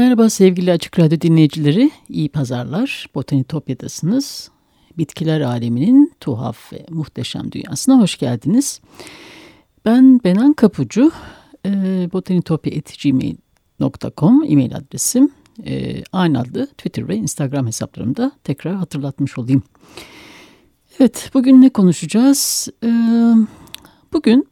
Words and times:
Merhaba 0.00 0.30
sevgili 0.30 0.72
Açık 0.72 0.98
Radyo 0.98 1.20
dinleyicileri, 1.20 1.90
iyi 2.08 2.28
pazarlar. 2.28 3.06
Botanitopya'dasınız. 3.14 4.50
Bitkiler 4.98 5.40
aleminin 5.40 6.12
tuhaf 6.20 6.72
ve 6.72 6.86
muhteşem 6.90 7.52
dünyasına 7.52 8.00
hoş 8.00 8.18
geldiniz. 8.18 8.80
Ben 9.84 10.20
Benan 10.24 10.52
Kapucu, 10.52 11.12
e, 11.66 11.70
botanitopya.gmail.com 12.12 14.44
e-mail 14.48 14.76
adresim. 14.76 15.30
E, 15.66 16.02
aynı 16.12 16.40
adlı 16.40 16.66
Twitter 16.66 17.08
ve 17.08 17.16
Instagram 17.16 17.66
hesaplarımda 17.66 18.32
tekrar 18.44 18.74
hatırlatmış 18.74 19.38
olayım. 19.38 19.62
Evet, 21.00 21.30
bugün 21.34 21.62
ne 21.62 21.68
konuşacağız? 21.68 22.68
E, 22.84 22.88
bugün 24.12 24.48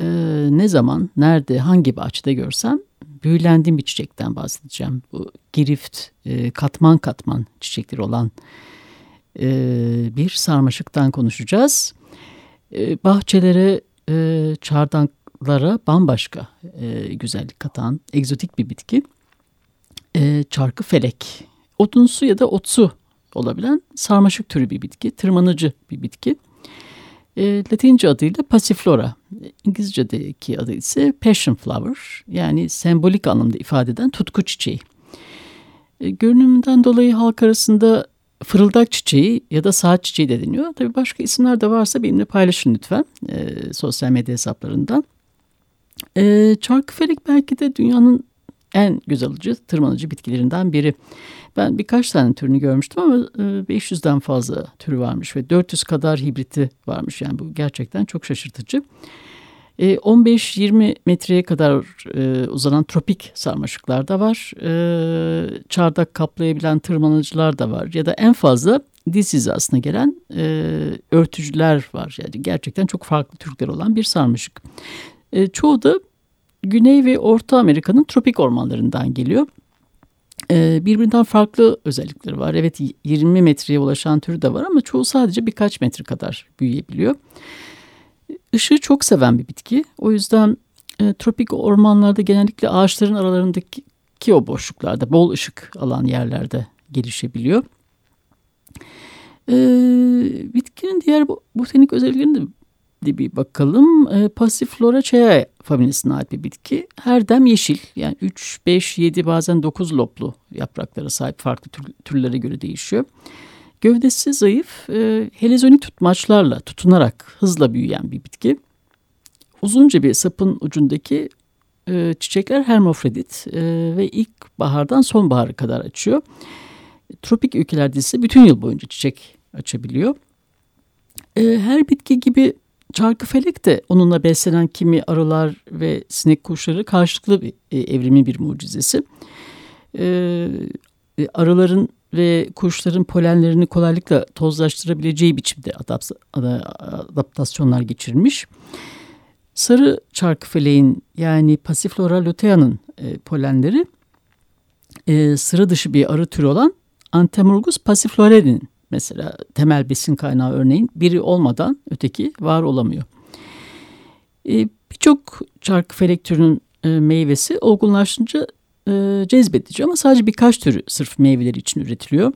e, 0.00 0.06
ne 0.50 0.68
zaman, 0.68 1.10
nerede, 1.16 1.58
hangi 1.58 1.96
bahçede 1.96 2.34
görsem 2.34 2.80
büyülendiğim 3.22 3.78
bir 3.78 3.82
çiçekten 3.82 4.36
bahsedeceğim. 4.36 5.02
Bu 5.12 5.32
girift, 5.52 6.00
e, 6.24 6.50
katman 6.50 6.98
katman 6.98 7.46
çiçekleri 7.60 8.02
olan 8.02 8.30
e, 9.40 9.46
bir 10.16 10.30
sarmaşıktan 10.30 11.10
konuşacağız. 11.10 11.94
E, 12.72 13.04
bahçelere, 13.04 13.80
e, 14.08 14.56
çardaklara 14.60 15.78
bambaşka 15.86 16.48
e, 16.80 17.14
güzellik 17.14 17.60
katan 17.60 18.00
egzotik 18.12 18.58
bir 18.58 18.70
bitki. 18.70 19.02
E, 20.16 20.44
çarkı 20.50 20.82
felek, 20.82 21.44
otunsu 21.78 22.26
ya 22.26 22.38
da 22.38 22.46
otsu 22.46 22.92
olabilen 23.34 23.82
sarmaşık 23.94 24.48
türü 24.48 24.70
bir 24.70 24.82
bitki, 24.82 25.10
tırmanıcı 25.10 25.72
bir 25.90 26.02
bitki. 26.02 26.36
E, 27.36 27.64
Latince 27.72 28.08
adıyla 28.08 28.44
Passiflora. 28.50 29.14
İngilizce'deki 29.64 30.60
adı 30.60 30.72
ise 30.72 31.12
Passion 31.20 31.54
Flower. 31.54 32.24
Yani 32.28 32.68
sembolik 32.68 33.26
anlamda 33.26 33.58
ifade 33.58 33.90
eden 33.90 34.10
tutku 34.10 34.42
çiçeği. 34.42 34.80
E, 36.00 36.10
görünümünden 36.10 36.84
dolayı 36.84 37.14
halk 37.14 37.42
arasında 37.42 38.06
fırıldak 38.44 38.92
çiçeği 38.92 39.40
ya 39.50 39.64
da 39.64 39.72
saat 39.72 40.04
çiçeği 40.04 40.28
de 40.28 40.42
deniyor. 40.42 40.72
Tabii 40.72 40.94
başka 40.94 41.22
isimler 41.22 41.60
de 41.60 41.70
varsa 41.70 42.02
benimle 42.02 42.24
paylaşın 42.24 42.74
lütfen 42.74 43.04
e, 43.28 43.72
sosyal 43.72 44.10
medya 44.10 44.32
hesaplarından. 44.32 45.04
E, 46.16 46.56
çarkıfelek 46.60 47.28
belki 47.28 47.58
de 47.58 47.76
dünyanın 47.76 48.24
en 48.74 49.00
güzel 49.06 49.28
alıcı 49.28 49.54
tırmanıcı 49.54 50.10
bitkilerinden 50.10 50.72
biri. 50.72 50.94
Ben 51.56 51.78
birkaç 51.78 52.10
tane 52.10 52.34
türünü 52.34 52.58
görmüştüm 52.58 53.02
ama 53.02 53.14
500'den 53.14 54.16
e, 54.16 54.20
fazla 54.20 54.66
türü 54.78 54.98
varmış 54.98 55.36
ve 55.36 55.50
400 55.50 55.84
kadar 55.84 56.18
hibriti 56.18 56.70
varmış. 56.86 57.22
Yani 57.22 57.38
bu 57.38 57.54
gerçekten 57.54 58.04
çok 58.04 58.24
şaşırtıcı. 58.24 58.82
15-20 59.78 60.84
e, 60.84 60.94
metreye 61.06 61.42
kadar 61.42 61.84
e, 62.14 62.48
uzanan 62.48 62.84
tropik 62.84 63.32
sarmaşıklar 63.34 64.08
da 64.08 64.20
var. 64.20 64.52
Çardak 65.68 66.14
kaplayabilen 66.14 66.78
tırmanıcılar 66.78 67.58
da 67.58 67.70
var. 67.70 67.90
Ya 67.94 68.06
da 68.06 68.12
en 68.12 68.32
fazla 68.32 68.80
diz 69.12 69.32
hizasına 69.32 69.78
gelen 69.78 70.16
örtücüler 71.10 71.88
var. 71.94 72.16
Yani 72.22 72.42
gerçekten 72.42 72.86
çok 72.86 73.04
farklı 73.04 73.36
türler 73.36 73.68
olan 73.68 73.96
bir 73.96 74.02
sarmaşık. 74.02 74.62
Çoğu 75.52 75.82
da 75.82 76.00
Güney 76.62 77.04
ve 77.04 77.18
Orta 77.18 77.58
Amerika'nın 77.58 78.04
tropik 78.04 78.40
ormanlarından 78.40 79.14
geliyor. 79.14 79.46
Ee, 80.50 80.80
birbirinden 80.84 81.24
farklı 81.24 81.80
özellikleri 81.84 82.38
var. 82.38 82.54
Evet 82.54 82.80
20 83.04 83.42
metreye 83.42 83.78
ulaşan 83.78 84.20
türü 84.20 84.42
de 84.42 84.52
var 84.52 84.64
ama 84.64 84.80
çoğu 84.80 85.04
sadece 85.04 85.46
birkaç 85.46 85.80
metre 85.80 86.04
kadar 86.04 86.48
büyüyebiliyor. 86.60 87.14
Işığı 88.52 88.78
çok 88.78 89.04
seven 89.04 89.38
bir 89.38 89.48
bitki. 89.48 89.84
O 89.98 90.12
yüzden 90.12 90.56
e, 91.00 91.14
tropik 91.14 91.52
ormanlarda 91.52 92.22
genellikle 92.22 92.68
ağaçların 92.68 93.14
aralarındaki 93.14 93.82
ki 94.20 94.34
o 94.34 94.46
boşluklarda 94.46 95.12
bol 95.12 95.30
ışık 95.30 95.70
alan 95.78 96.04
yerlerde 96.04 96.66
gelişebiliyor. 96.92 97.64
E, 99.48 99.54
bitkinin 100.54 101.00
diğer 101.00 101.28
botanik 101.54 101.92
özelliklerini 101.92 102.34
de 102.34 102.40
de 103.06 103.18
bir 103.18 103.36
bakalım. 103.36 104.08
E, 104.08 104.28
Passifloraceae 104.28 105.46
familyasına 105.62 106.16
ait 106.16 106.32
bir 106.32 106.44
bitki. 106.44 106.86
Her 107.02 107.28
dem 107.28 107.46
yeşil. 107.46 107.78
Yani 107.96 108.16
3, 108.20 108.60
5, 108.66 108.98
7 108.98 109.26
bazen 109.26 109.62
9 109.62 109.92
loblu 109.92 110.34
yapraklara 110.54 111.10
sahip 111.10 111.38
farklı 111.40 111.70
tür, 111.70 111.84
türlere 112.04 112.38
göre 112.38 112.60
değişiyor. 112.60 113.04
Gövdesi 113.80 114.32
zayıf, 114.32 114.90
e, 114.90 115.30
helezoni 115.34 115.80
tutmaçlarla 115.80 116.60
tutunarak 116.60 117.36
hızla 117.38 117.74
büyüyen 117.74 118.10
bir 118.10 118.24
bitki. 118.24 118.60
Uzunca 119.62 120.02
bir 120.02 120.14
sapın 120.14 120.58
ucundaki 120.60 121.28
e, 121.88 122.14
çiçekler 122.20 122.62
hermofrodit 122.62 123.46
e, 123.52 123.60
ve 123.96 124.08
ilk 124.08 124.58
bahardan 124.58 125.00
sonbahara 125.00 125.52
kadar 125.52 125.80
açıyor. 125.80 126.22
Tropik 127.22 127.54
ülkelerde 127.54 127.98
ise 127.98 128.22
bütün 128.22 128.44
yıl 128.44 128.62
boyunca 128.62 128.88
çiçek 128.88 129.38
açabiliyor. 129.54 130.16
E, 131.36 131.58
her 131.58 131.88
bitki 131.88 132.20
gibi 132.20 132.54
Çarkıfelek 132.92 133.64
de 133.64 133.82
onunla 133.88 134.22
beslenen 134.22 134.66
kimi 134.66 135.02
arılar 135.06 135.54
ve 135.72 136.04
sinek 136.08 136.44
kuşları 136.44 136.84
karşılıklı 136.84 137.42
bir 137.42 137.52
e, 137.70 137.78
evrimin 137.80 138.26
bir 138.26 138.40
mucizesi. 138.40 139.02
E, 139.98 140.04
e, 141.18 141.28
arıların 141.34 141.88
ve 142.14 142.50
kuşların 142.56 143.04
polenlerini 143.04 143.66
kolaylıkla 143.66 144.26
tozlaştırabileceği 144.34 145.36
biçimde 145.36 145.72
adaptasyonlar 146.32 147.80
geçirmiş. 147.80 148.46
Sarı 149.54 150.00
çarkıfeleğin 150.12 151.02
yani 151.16 151.56
Passiflora 151.56 152.24
lutea'nın 152.24 152.78
e, 152.98 153.18
polenleri 153.18 153.86
e, 155.06 155.36
sıra 155.36 155.68
dışı 155.68 155.94
bir 155.94 156.14
arı 156.14 156.26
türü 156.26 156.46
olan 156.46 156.74
Antemurgus 157.12 157.78
passiflore'nin 157.78 158.62
mesela 158.90 159.36
temel 159.54 159.90
besin 159.90 160.16
kaynağı 160.16 160.52
örneğin 160.52 160.88
biri 160.96 161.20
olmadan 161.20 161.78
öteki 161.90 162.32
var 162.40 162.62
olamıyor. 162.62 163.02
E, 164.48 164.68
Birçok 164.92 165.38
çark 165.60 165.94
felek 165.94 166.24
türünün 166.24 166.60
e, 166.84 166.88
meyvesi 166.88 167.58
olgunlaşınca 167.58 168.46
e, 168.88 169.24
cezbedici 169.28 169.84
ama 169.84 169.96
sadece 169.96 170.26
birkaç 170.26 170.58
türü 170.58 170.82
sırf 170.86 171.18
meyveleri 171.18 171.58
için 171.58 171.80
üretiliyor. 171.80 172.32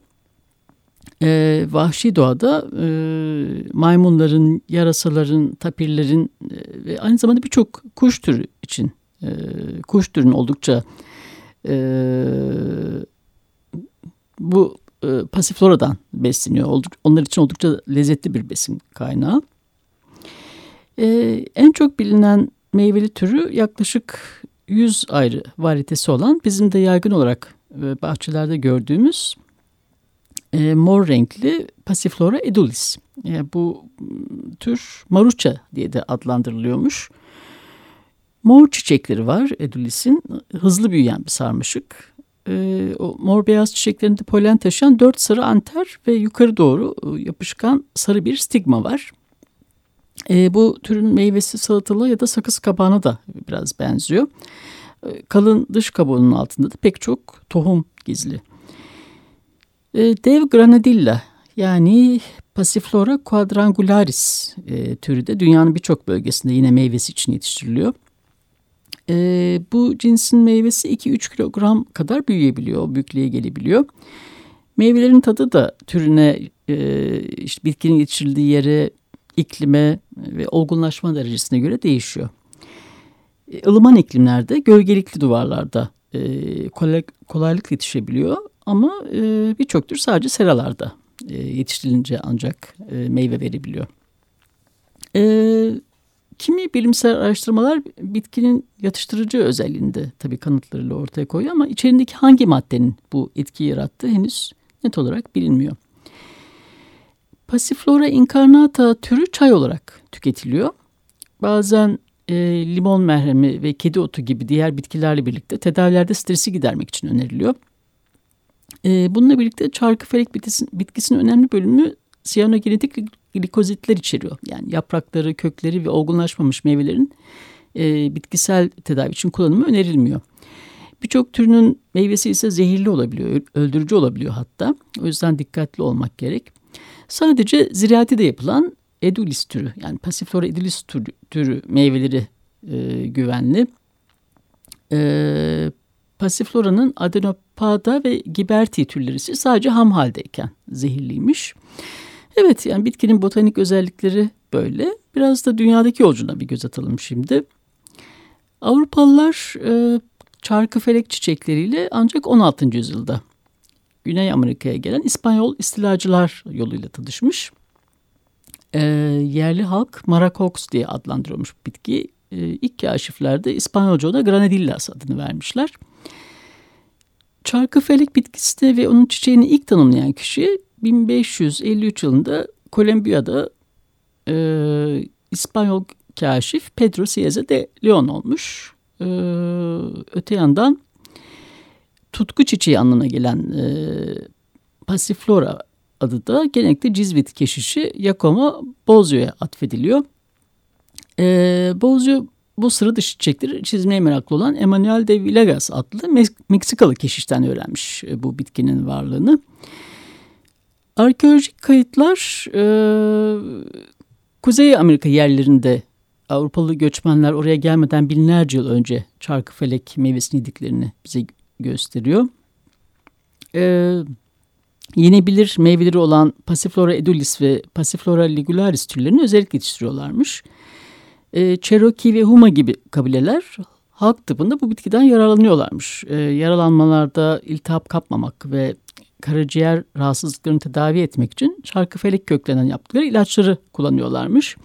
E, 1.23 1.67
vahşi 1.71 2.17
doğada 2.17 2.65
maymunların, 3.73 4.63
yarasaların, 4.69 5.55
tapirlerin 5.55 6.31
ve 6.85 7.01
aynı 7.01 7.19
zamanda 7.19 7.43
birçok 7.43 7.83
kuş 7.97 8.19
türü 8.19 8.47
için 8.63 8.93
kuş 9.89 10.09
türünün 10.09 10.33
oldukça 10.33 10.83
bu 14.41 14.77
e, 15.05 15.27
pasifloradan 15.27 15.97
besleniyor. 16.15 16.83
Onlar 17.05 17.23
için 17.23 17.43
oldukça 17.43 17.81
lezzetli 17.89 18.35
bir 18.35 18.51
besin 18.51 18.81
kaynağı. 18.95 19.43
E, 20.99 21.07
en 21.55 21.73
çok 21.73 21.99
bilinen 21.99 22.49
meyveli 22.73 23.09
türü 23.09 23.53
yaklaşık 23.53 24.19
100 24.69 25.05
ayrı 25.09 25.43
varitesi 25.59 26.11
olan 26.11 26.41
bizim 26.45 26.73
de 26.73 26.79
yaygın 26.79 27.11
olarak 27.11 27.55
e, 27.83 28.03
bahçelerde 28.03 28.57
gördüğümüz 28.57 29.37
e, 30.55 30.75
mor 30.75 31.09
renkli 31.09 31.67
Passiflora 31.87 32.39
edulis. 32.39 32.97
Yani 33.25 33.47
bu 33.55 33.85
tür 34.61 35.05
maruça 35.09 35.61
diye 35.75 35.93
de 35.93 36.03
adlandırılıyormuş. 36.03 37.11
Mor 38.43 38.71
çiçekleri 38.71 39.27
var 39.27 39.51
edulisin. 39.59 40.23
Hızlı 40.61 40.91
büyüyen 40.91 41.25
bir 41.25 41.31
sarmaşık 41.31 42.14
e, 42.49 42.95
o 42.99 43.17
mor 43.19 43.47
beyaz 43.47 43.75
çiçeklerinde 43.75 44.23
polen 44.23 44.57
taşıyan 44.57 44.99
dört 44.99 45.21
sarı 45.21 45.45
anter 45.45 45.87
ve 46.07 46.13
yukarı 46.13 46.57
doğru 46.57 46.95
e, 47.03 47.23
yapışkan 47.23 47.85
sarı 47.95 48.25
bir 48.25 48.37
stigma 48.37 48.85
var. 48.85 49.11
E, 50.31 50.55
bu 50.55 50.79
türün 50.83 51.15
meyvesi 51.15 51.59
salatalığı 51.59 52.09
ya 52.09 52.21
da 52.21 52.27
sakız 52.27 52.59
kabağına 52.59 53.03
da 53.03 53.19
biraz 53.49 53.79
benziyor. 53.79 54.29
E, 55.07 55.23
kalın 55.23 55.67
dış 55.73 55.91
kabuğunun 55.91 56.33
altında 56.33 56.71
da 56.71 56.77
pek 56.77 57.01
çok 57.01 57.43
tohum 57.51 57.85
gizli. 58.05 58.41
E, 59.95 60.01
dev 60.01 60.43
granadilla 60.43 61.23
yani 61.57 62.21
Passiflora 62.55 63.19
quadrangularis 63.25 64.55
e, 64.67 64.97
türü 64.97 65.27
de 65.27 65.41
dünyanın 65.41 65.75
birçok 65.75 66.09
bölgesinde 66.09 66.53
yine 66.53 66.71
meyvesi 66.71 67.13
için 67.13 67.33
yetiştiriliyor. 67.33 67.95
E, 69.11 69.61
bu 69.73 69.99
cinsin 69.99 70.39
meyvesi 70.39 70.89
2-3 70.95 71.37
kilogram 71.37 71.85
kadar 71.85 72.29
büyüyebiliyor, 72.29 72.95
büyüklüğe 72.95 73.29
gelebiliyor. 73.29 73.85
Meyvelerin 74.77 75.21
tadı 75.21 75.53
da 75.53 75.77
türüne, 75.87 76.41
e, 76.69 77.21
işte 77.21 77.65
bitkinin 77.65 77.95
yetiştirildiği 77.95 78.49
yere, 78.49 78.91
iklime 79.37 79.99
ve 80.17 80.49
olgunlaşma 80.49 81.15
derecesine 81.15 81.59
göre 81.59 81.83
değişiyor. 81.83 82.29
E, 83.53 83.99
iklimlerde 83.99 84.59
gölgelikli 84.59 85.21
duvarlarda 85.21 85.91
e, 86.13 86.69
kolay, 86.69 87.03
kolaylıkla 87.29 87.75
yetişebiliyor 87.75 88.37
ama 88.67 88.93
e, 89.13 89.19
birçok 89.59 89.89
tür 89.89 89.97
sadece 89.97 90.29
seralarda 90.29 90.93
e, 91.29 91.37
yetiştirilince 91.37 92.19
ancak 92.23 92.77
e, 92.91 93.09
meyve 93.09 93.41
verebiliyor. 93.41 93.87
E, 95.17 95.23
kimi 96.39 96.75
bilimsel 96.75 97.17
araştırmalar 97.17 97.81
bitkinin 98.01 98.67
yatıştırıcı 98.83 99.39
özelliğinde 99.39 100.13
tabii 100.19 100.37
kanıtlarıyla 100.37 100.95
ortaya 100.95 101.27
koyuyor 101.27 101.53
ama 101.53 101.67
içerindeki 101.67 102.15
hangi 102.15 102.47
maddenin 102.47 102.97
bu 103.13 103.31
etkiyi 103.37 103.71
yarattığı 103.71 104.09
henüz 104.09 104.53
net 104.85 104.99
olarak 104.99 105.37
bilinmiyor. 105.37 105.77
Passiflora 107.49 108.07
incarnata 108.07 108.95
türü 108.95 109.25
çay 109.33 109.53
olarak 109.53 110.03
tüketiliyor. 110.13 110.71
Bazen 111.43 111.99
e, 112.29 112.35
limon 112.77 113.03
merhemi 113.03 113.63
ve 113.63 113.73
kedi 113.73 114.01
otu 114.01 114.23
gibi 114.23 114.49
diğer 114.49 114.77
bitkilerle 114.77 115.27
birlikte 115.27 115.59
tedavilerde 115.59 116.15
stresi 116.15 116.53
gidermek 116.53 116.89
için 116.89 117.09
öneriliyor. 117.09 117.55
E, 118.85 119.15
bununla 119.15 119.39
birlikte 119.39 119.71
çarkıfelek 119.71 120.35
bitkisinin, 120.35 120.71
bitkisinin 120.73 121.19
önemli 121.19 121.53
bölümü 121.53 121.95
siyanogenetik 122.23 122.97
glikozitler 123.35 123.97
içeriyor. 123.97 124.37
Yani 124.47 124.75
yaprakları, 124.75 125.35
kökleri 125.35 125.85
ve 125.85 125.91
olgunlaşmamış 125.91 126.65
meyvelerin 126.65 127.13
e, 127.77 128.15
bitkisel 128.15 128.71
tedavi 128.71 129.11
için 129.11 129.31
kullanımı 129.31 129.67
önerilmiyor. 129.67 130.21
Birçok 131.03 131.33
türünün 131.33 131.81
meyvesi 131.95 132.31
ise 132.31 132.51
zehirli 132.51 132.91
olabiliyor, 132.91 133.43
öldürücü 133.55 133.95
olabiliyor 133.95 134.33
hatta. 134.33 134.75
O 135.03 135.07
yüzden 135.07 135.39
dikkatli 135.39 135.83
olmak 135.83 136.19
gerek. 136.19 136.53
Sadece 137.09 137.69
ziraati 137.73 138.19
de 138.19 138.25
yapılan 138.25 138.77
edulis 139.03 139.45
türü 139.45 139.73
yani 139.83 139.99
Passiflora 139.99 140.47
edulis 140.47 140.83
türü, 140.83 141.05
türü 141.31 141.63
meyveleri 141.69 142.29
e, 142.71 143.07
güvenli. 143.07 143.67
E, 144.93 145.71
Passiflora'nın 146.19 146.93
Adenopada 146.97 148.05
ve 148.05 148.17
Giberti 148.17 148.85
türleri 148.85 149.17
ise 149.17 149.35
sadece 149.35 149.69
ham 149.69 149.93
haldeyken 149.93 150.51
zehirliymiş. 150.73 151.55
Evet 151.55 152.14
yani 152.65 152.85
bitkinin 152.85 153.23
botanik 153.23 153.59
özellikleri 153.59 154.31
böyle. 154.53 154.89
Biraz 155.15 155.47
da 155.47 155.59
dünyadaki 155.59 156.03
yolculuğuna 156.03 156.41
bir 156.41 156.47
göz 156.47 156.65
atalım 156.65 156.99
şimdi. 156.99 157.45
Avrupalılar 158.61 159.55
e, 159.67 160.01
çarkıfelek 160.43 161.11
çiçekleriyle 161.11 161.89
ancak 161.93 162.27
16. 162.27 162.77
yüzyılda 162.77 163.21
Güney 164.05 164.33
Amerika'ya 164.33 164.77
gelen 164.77 165.03
İspanyol 165.03 165.55
istilacılar 165.59 166.45
yoluyla 166.51 166.89
tanışmış. 166.89 167.53
E, 168.73 168.83
yerli 169.23 169.63
halk 169.63 170.09
Maracox 170.09 170.69
diye 170.73 170.87
adlandırıyormuş 170.87 171.55
bitki. 171.67 172.09
E, 172.33 172.37
ilk 172.39 172.79
kaşiflerde 172.79 173.55
İspanyolca 173.55 174.13
da 174.13 174.21
Granadillas 174.21 174.91
adını 174.91 175.19
vermişler. 175.19 175.71
Çarkıfelek 177.45 178.17
bitkisini 178.17 178.77
ve 178.77 178.89
onun 178.89 179.07
çiçeğini 179.07 179.47
ilk 179.47 179.67
tanımlayan 179.67 180.13
kişi 180.13 180.59
1553 180.85 182.03
yılında 182.03 182.49
Kolombiya'da 182.73 183.51
e, 184.29 184.35
İspanyol 185.31 185.85
kaşif 186.21 186.77
Pedro 186.77 187.05
Cieza 187.05 187.49
de 187.49 187.69
Leon 187.85 188.09
olmuş. 188.09 188.73
E, 189.01 189.05
öte 190.13 190.35
yandan 190.35 190.81
tutku 192.13 192.45
çiçeği 192.45 192.79
anlamına 192.79 193.07
gelen 193.07 193.39
e, 193.39 193.65
Passiflora 194.87 195.59
adı 196.01 196.27
da 196.27 196.45
genellikle 196.45 196.95
Cizvit 196.95 197.33
keşişi 197.33 197.93
Giacomo 197.99 198.63
Bozio'ya 198.87 199.35
atfediliyor. 199.41 200.05
E, 201.19 201.25
Bozio 201.81 202.27
bu 202.59 202.71
sıra 202.71 202.97
dışı 202.97 203.11
çiçekleri 203.11 203.63
çizmeye 203.63 204.01
meraklı 204.01 204.37
olan 204.37 204.55
Emmanuel 204.55 205.07
de 205.07 205.25
Villegas 205.25 205.71
adlı 205.73 206.09
Meksikalı 206.49 206.95
keşişten 206.95 207.45
öğrenmiş 207.45 208.05
e, 208.05 208.23
bu 208.23 208.39
bitkinin 208.39 208.87
varlığını. 208.87 209.39
Arkeolojik 210.97 211.63
kayıtlar 211.63 212.47
e, 212.55 212.63
Kuzey 214.43 214.77
Amerika 214.77 215.09
yerlerinde 215.09 215.83
Avrupalı 216.29 216.75
göçmenler 216.75 217.33
oraya 217.33 217.57
gelmeden 217.57 218.09
binlerce 218.09 218.59
yıl 218.59 218.69
önce 218.69 219.05
çarkıfelek 219.21 219.95
meyvesini 219.97 220.39
yediklerini 220.39 220.93
bize 221.05 221.27
gösteriyor. 221.61 222.29
Ee, 223.55 223.97
yenebilir 224.97 225.55
meyveleri 225.59 225.99
olan 225.99 226.33
Passiflora 226.47 226.95
edulis 226.95 227.41
ve 227.41 227.63
Passiflora 227.75 228.23
ligularis 228.23 228.87
türlerini 228.87 229.23
özellikle 229.23 229.57
yetiştiriyorlarmış. 229.57 230.45
Ee, 231.33 231.57
Cherokee 231.57 232.15
ve 232.15 232.23
Huma 232.23 232.49
gibi 232.49 232.75
kabileler 232.91 233.57
halk 233.91 234.27
tıpında 234.27 234.61
bu 234.61 234.71
bitkiden 234.71 235.03
yararlanıyorlarmış. 235.03 236.05
Ee, 236.07 236.17
yaralanmalarda 236.17 237.41
iltihap 237.45 237.89
kapmamak 237.89 238.51
ve 238.51 238.75
karaciğer 239.25 239.85
rahatsızlıklarını 239.97 240.59
tedavi 240.59 241.01
etmek 241.01 241.33
için 241.33 241.61
çarkıfelek 241.65 242.27
köklenen 242.27 242.65
yaptıkları 242.65 243.05
ilaçları 243.05 243.59
kullanıyorlarmış. 243.73 244.57